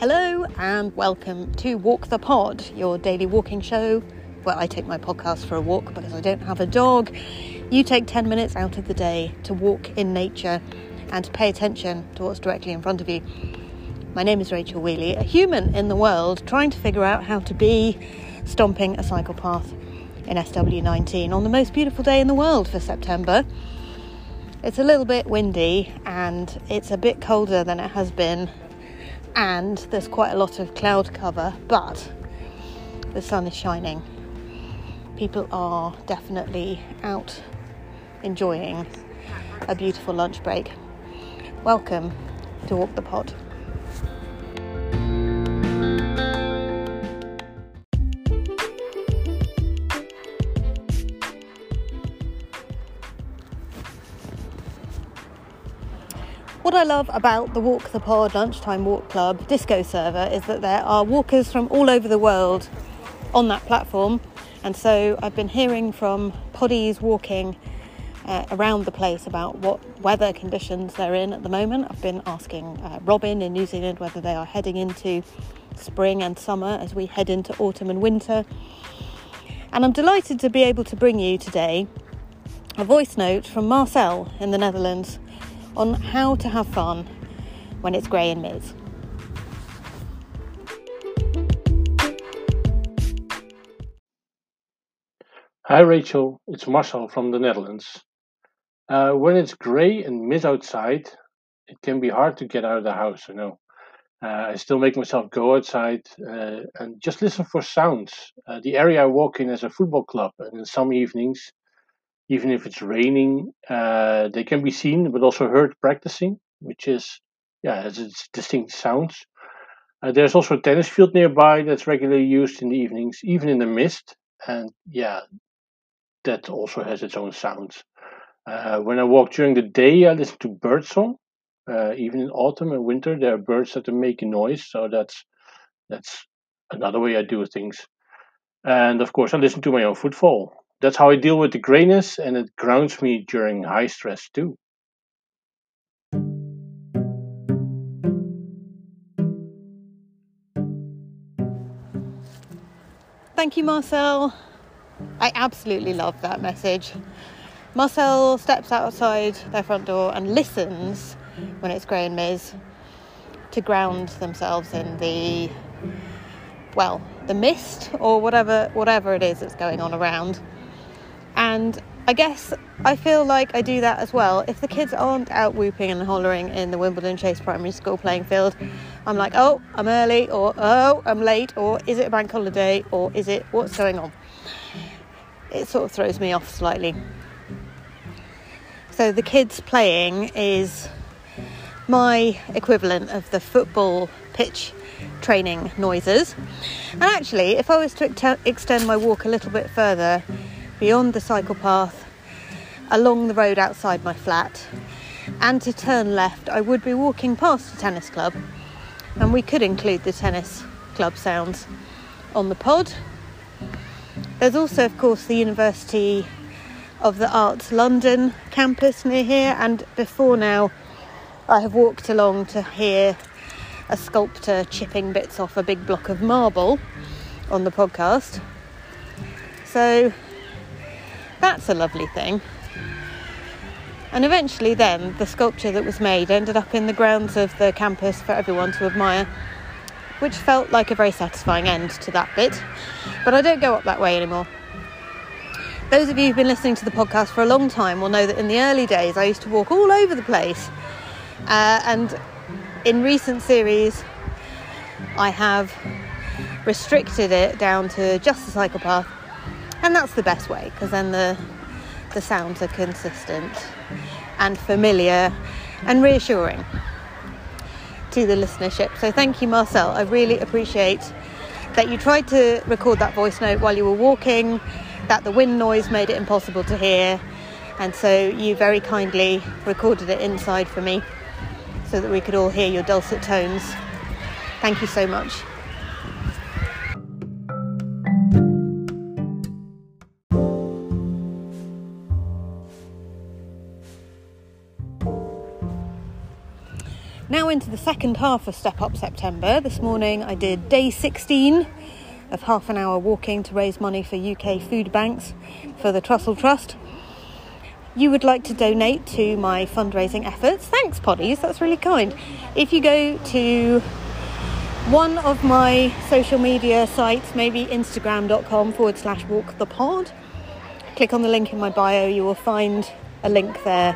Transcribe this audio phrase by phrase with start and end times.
[0.00, 4.02] Hello and welcome to Walk the Pod, your daily walking show.
[4.44, 7.14] Well, I take my podcast for a walk because I don't have a dog.
[7.70, 10.62] You take 10 minutes out of the day to walk in nature
[11.12, 13.20] and to pay attention to what's directly in front of you.
[14.14, 17.40] My name is Rachel Wheeley, a human in the world trying to figure out how
[17.40, 17.98] to be
[18.46, 19.70] stomping a cycle path
[20.24, 23.44] in SW19 on the most beautiful day in the world for September.
[24.64, 28.48] It's a little bit windy and it's a bit colder than it has been,
[29.36, 32.12] and there's quite a lot of cloud cover, but
[33.12, 34.02] the sun is shining.
[35.16, 37.42] People are definitely out
[38.22, 38.86] enjoying
[39.68, 40.70] a beautiful lunch break.
[41.64, 42.12] Welcome
[42.66, 43.32] to Walk the Pod.
[56.80, 60.80] I love about the Walk the Pod Lunchtime Walk Club Discord server is that there
[60.80, 62.70] are walkers from all over the world
[63.34, 64.18] on that platform.
[64.64, 67.54] And so I've been hearing from poddies walking
[68.24, 71.88] uh, around the place about what weather conditions they're in at the moment.
[71.90, 75.22] I've been asking uh, Robin in New Zealand whether they are heading into
[75.76, 78.46] spring and summer as we head into autumn and winter.
[79.70, 81.86] And I'm delighted to be able to bring you today
[82.78, 85.18] a voice note from Marcel in the Netherlands
[85.80, 87.06] on how to have fun
[87.80, 88.74] when it's grey and Miz.
[95.64, 98.04] Hi Rachel, it's Marcel from the Netherlands.
[98.90, 101.08] Uh, when it's grey and mist outside,
[101.66, 103.58] it can be hard to get out of the house, I know.
[104.22, 108.12] Uh, I still make myself go outside uh, and just listen for sounds.
[108.46, 111.50] Uh, the area I walk in is a football club, and in some evenings,
[112.30, 117.20] even if it's raining, uh, they can be seen but also heard practicing, which is,
[117.64, 119.26] yeah, has its distinct sounds.
[120.02, 123.58] Uh, there's also a tennis field nearby that's regularly used in the evenings, even in
[123.58, 124.16] the mist,
[124.46, 125.20] and yeah,
[126.24, 127.82] that also has its own sounds.
[128.46, 131.16] Uh, when I walk during the day, I listen to birdsong.
[131.70, 135.24] Uh, even in autumn and winter, there are birds that make noise, so that's
[135.88, 136.26] that's
[136.72, 137.78] another way I do things.
[138.64, 141.58] And of course, I listen to my own footfall that's how I deal with the
[141.58, 144.56] grayness, and it grounds me during high stress too.
[153.36, 154.34] Thank you, Marcel.
[155.18, 156.92] I absolutely love that message.
[157.74, 161.14] Marcel steps outside their front door and listens
[161.60, 162.54] when it's grey and Miz
[163.52, 165.50] to ground themselves in the
[166.74, 170.40] well, the mist or whatever whatever it is that's going on around.
[171.36, 172.52] And I guess
[172.84, 174.44] I feel like I do that as well.
[174.48, 178.24] If the kids aren't out whooping and hollering in the Wimbledon Chase Primary School playing
[178.24, 178.56] field,
[179.06, 182.84] I'm like, oh, I'm early, or oh, I'm late, or is it a bank holiday,
[182.90, 184.12] or is it what's going on?
[185.52, 186.94] It sort of throws me off slightly.
[188.90, 190.88] So the kids playing is
[191.88, 194.72] my equivalent of the football pitch
[195.20, 196.34] training noises.
[196.92, 200.22] And actually, if I was to extend my walk a little bit further,
[200.80, 202.06] beyond the cycle path,
[202.90, 204.66] along the road outside my flat,
[205.40, 208.34] and to turn left, I would be walking past the tennis club,
[209.16, 210.64] and we could include the tennis
[210.94, 211.66] club sounds
[212.34, 212.92] on the pod.
[214.38, 216.26] There's also, of course, the University
[217.00, 220.70] of the Arts London campus near here, and before now,
[221.46, 223.18] I have walked along to hear
[223.90, 226.78] a sculptor chipping bits off a big block of marble
[227.50, 228.40] on the podcast.
[229.66, 230.12] So
[231.40, 232.40] that's a lovely thing.
[234.12, 237.72] And eventually, then, the sculpture that was made ended up in the grounds of the
[237.72, 239.26] campus for everyone to admire,
[240.18, 242.60] which felt like a very satisfying end to that bit.
[243.24, 244.48] But I don't go up that way anymore.
[245.90, 248.26] Those of you who've been listening to the podcast for a long time will know
[248.26, 250.68] that in the early days I used to walk all over the place.
[251.46, 252.18] Uh, and
[252.84, 254.02] in recent series,
[255.16, 255.72] I have
[256.66, 259.06] restricted it down to just the cycle path
[259.82, 261.36] and that's the best way because then the
[262.14, 263.52] the sounds are consistent
[264.38, 265.32] and familiar
[265.86, 266.64] and reassuring
[268.10, 268.96] to the listenership.
[268.98, 269.90] So thank you, Marcel.
[269.90, 271.00] I really appreciate
[271.74, 274.60] that you tried to record that voice note while you were walking,
[275.06, 277.20] that the wind noise made it impossible to hear,
[277.78, 281.02] and so you very kindly recorded it inside for me
[281.86, 283.62] so that we could all hear your dulcet tones.
[284.60, 285.42] Thank you so much.
[297.30, 299.60] Now into the second half of Step Up September.
[299.60, 301.64] This morning I did day 16
[302.32, 305.32] of half an hour walking to raise money for UK food banks
[305.78, 306.74] for the Trussell Trust.
[307.94, 310.66] You would like to donate to my fundraising efforts?
[310.66, 312.16] Thanks, Poddies, that's really kind.
[312.56, 313.78] If you go to
[314.88, 320.10] one of my social media sites, maybe instagram.com forward slash walk the pod,
[320.96, 322.90] click on the link in my bio, you will find
[323.22, 323.94] a link there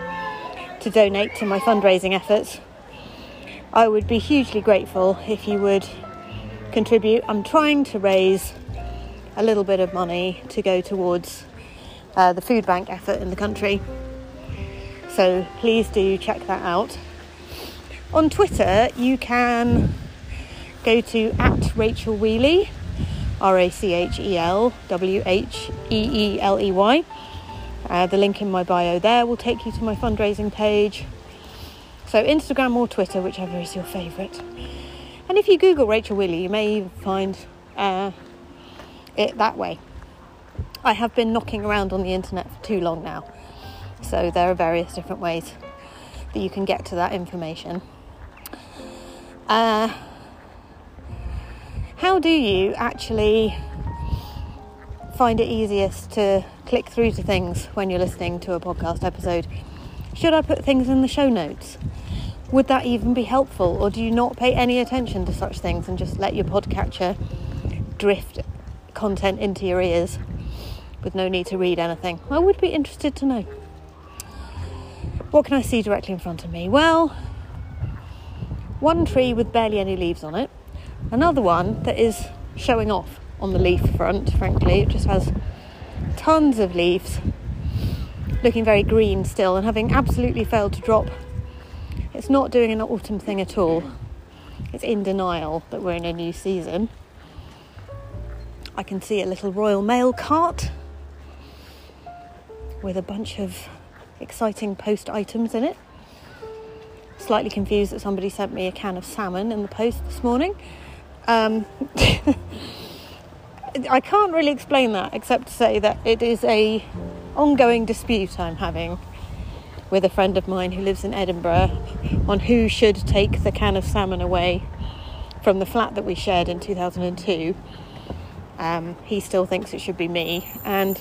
[0.82, 2.60] to donate to my fundraising efforts.
[3.76, 5.85] I would be hugely grateful if you would
[6.71, 7.25] contribute.
[7.26, 8.53] I'm trying to raise
[9.35, 11.44] a little bit of money to go towards
[12.15, 13.81] uh, the food bank effort in the country.
[15.09, 16.97] So please do check that out.
[18.12, 19.93] On Twitter, you can
[20.85, 22.69] go to at Rachel Wheeley,
[23.41, 27.05] R A C H E L W H E E L E Y.
[27.91, 31.06] Uh, the link in my bio there will take you to my fundraising page.
[32.14, 34.40] So, Instagram or Twitter, whichever is your favourite.
[35.28, 37.37] And if you Google Rachel Wheeley, you may find
[37.76, 38.12] uh,
[39.16, 39.81] it that way.
[40.84, 43.28] I have been knocking around on the internet for too long now,
[44.00, 45.55] so there are various different ways
[46.32, 47.82] that you can get to that information.
[49.49, 49.93] Uh,
[51.96, 53.56] how do you actually
[55.16, 59.49] find it easiest to click through to things when you're listening to a podcast episode?
[60.14, 61.76] Should I put things in the show notes?
[62.54, 65.88] Would that even be helpful, or do you not pay any attention to such things
[65.88, 67.16] and just let your podcatcher
[67.98, 68.38] drift
[68.94, 70.20] content into your ears
[71.02, 72.20] with no need to read anything?
[72.30, 73.42] I would be interested to know.
[75.32, 76.68] What can I see directly in front of me?
[76.68, 77.08] Well,
[78.78, 80.48] one tree with barely any leaves on it,
[81.10, 84.82] another one that is showing off on the leaf front, frankly.
[84.82, 85.32] It just has
[86.16, 87.18] tons of leaves,
[88.44, 91.08] looking very green still, and having absolutely failed to drop
[92.25, 93.82] it's not doing an autumn thing at all.
[94.73, 96.88] It's in denial that we're in a new season.
[98.75, 100.71] I can see a little Royal Mail cart
[102.82, 103.69] with a bunch of
[104.21, 105.76] exciting post items in it.
[107.19, 110.56] Slightly confused that somebody sent me a can of salmon in the post this morning.
[111.29, 111.67] Um,
[113.91, 116.82] I can't really explain that except to say that it is a
[117.37, 118.99] ongoing dispute I'm having
[119.94, 121.70] with a friend of mine who lives in Edinburgh
[122.26, 124.61] on who should take the can of salmon away
[125.41, 127.55] from the flat that we shared in 2002.
[128.58, 131.00] Um, he still thinks it should be me and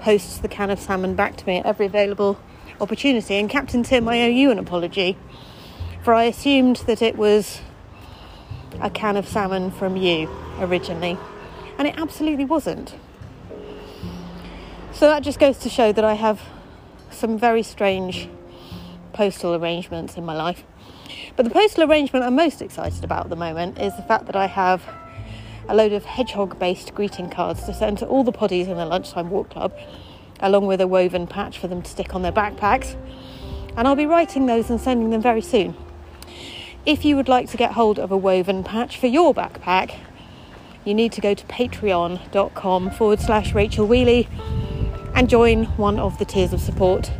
[0.00, 2.38] posts the can of salmon back to me at every available
[2.78, 3.36] opportunity.
[3.36, 5.16] And Captain Tim, I owe you an apology,
[6.02, 7.62] for I assumed that it was
[8.82, 10.28] a can of salmon from you
[10.58, 11.16] originally,
[11.78, 12.94] and it absolutely wasn't.
[14.92, 16.42] So that just goes to show that I have
[17.20, 18.28] some very strange
[19.12, 20.64] postal arrangements in my life.
[21.36, 24.36] But the postal arrangement I'm most excited about at the moment is the fact that
[24.36, 24.82] I have
[25.68, 28.86] a load of hedgehog based greeting cards to send to all the poddies in the
[28.86, 29.72] lunchtime walk club,
[30.40, 32.96] along with a woven patch for them to stick on their backpacks.
[33.76, 35.76] And I'll be writing those and sending them very soon.
[36.86, 39.94] If you would like to get hold of a woven patch for your backpack,
[40.84, 44.26] you need to go to patreon.com forward slash Rachel Wheeley
[45.20, 47.12] and join one of the tiers of support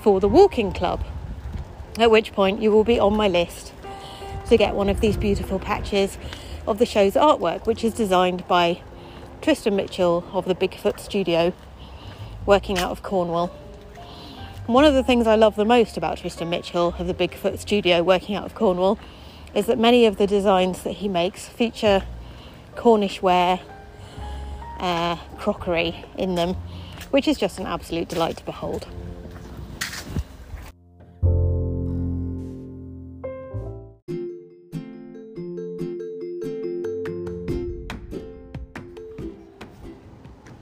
[0.00, 1.04] for the walking club.
[1.98, 3.72] At which point you will be on my list
[4.46, 6.18] to get one of these beautiful patches
[6.68, 8.80] of the show's artwork, which is designed by
[9.42, 11.52] Tristan Mitchell of the Bigfoot Studio,
[12.46, 13.48] working out of Cornwall.
[14.66, 18.04] one of the things I love the most about Tristan Mitchell of the Bigfoot Studio,
[18.04, 19.00] working out of Cornwall,
[19.52, 22.04] is that many of the designs that he makes feature
[22.76, 23.58] Cornish ware,
[24.80, 26.54] uh, crockery in them,
[27.10, 28.88] which is just an absolute delight to behold.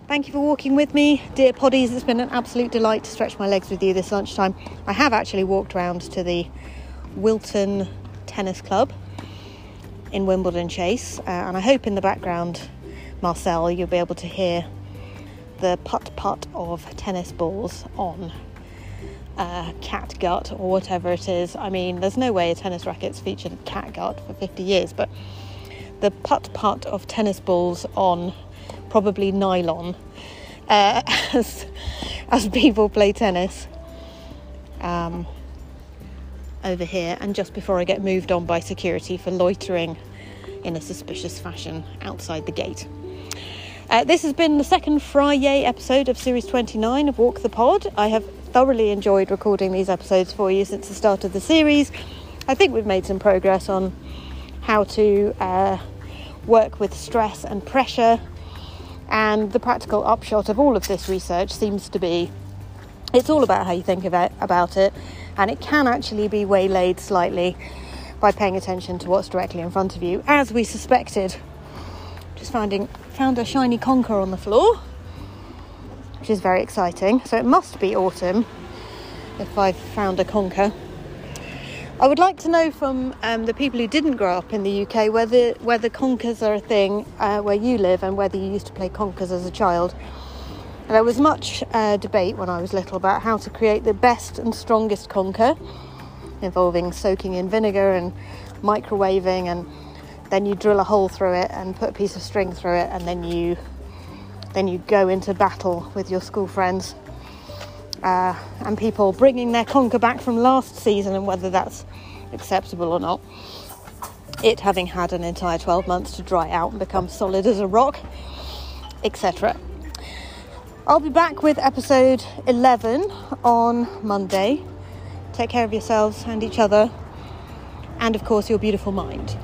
[0.08, 1.92] Thank you for walking with me, dear poddies.
[1.92, 4.54] It's been an absolute delight to stretch my legs with you this lunchtime.
[4.87, 6.46] I have actually walked around to the
[7.14, 7.87] Wilton
[8.26, 8.92] Tennis Club
[10.10, 12.68] in Wimbledon Chase, uh, and I hope in the background,
[13.20, 14.64] Marcel, you'll be able to hear
[15.60, 18.32] the putt putt of tennis balls on
[19.37, 21.56] uh, cat gut or whatever it is.
[21.56, 25.08] I mean, there's no way a tennis racket's featured cat gut for 50 years, but
[26.00, 28.32] the putt putt of tennis balls on
[28.88, 29.96] probably nylon
[30.68, 31.66] uh, as,
[32.30, 33.66] as people play tennis
[34.80, 35.26] um,
[36.62, 39.96] over here, and just before I get moved on by security for loitering
[40.62, 42.87] in a suspicious fashion outside the gate.
[43.90, 47.87] Uh, this has been the second Friday episode of Series 29 of Walk the Pod.
[47.97, 51.90] I have thoroughly enjoyed recording these episodes for you since the start of the series.
[52.47, 53.97] I think we've made some progress on
[54.61, 55.78] how to uh,
[56.47, 58.21] work with stress and pressure.
[59.09, 62.30] And the practical upshot of all of this research seems to be
[63.14, 64.92] it's all about how you think about, about it,
[65.38, 67.57] and it can actually be waylaid slightly
[68.21, 71.37] by paying attention to what's directly in front of you, as we suspected.
[72.38, 74.76] Just finding, found a shiny conker on the floor,
[76.21, 77.21] which is very exciting.
[77.25, 78.47] So it must be autumn
[79.40, 80.73] if I've found a conker.
[82.00, 84.83] I would like to know from um, the people who didn't grow up in the
[84.87, 88.66] UK whether whether conkers are a thing uh, where you live and whether you used
[88.66, 89.97] to play conkers as a child.
[90.87, 94.38] There was much uh, debate when I was little about how to create the best
[94.38, 95.59] and strongest conker,
[96.40, 98.12] involving soaking in vinegar and
[98.62, 99.66] microwaving, and
[100.30, 102.88] then you drill a hole through it and put a piece of string through it,
[102.90, 103.56] and then you
[104.54, 106.94] then you go into battle with your school friends
[108.02, 111.85] uh, and people bringing their conker back from last season and whether that's
[112.32, 113.20] acceptable or not.
[114.42, 117.66] It having had an entire 12 months to dry out and become solid as a
[117.66, 117.99] rock,
[119.04, 119.56] etc.
[120.87, 123.02] I'll be back with episode 11
[123.44, 124.62] on Monday.
[125.32, 126.90] Take care of yourselves and each other,
[127.99, 129.37] and of course, your beautiful mind.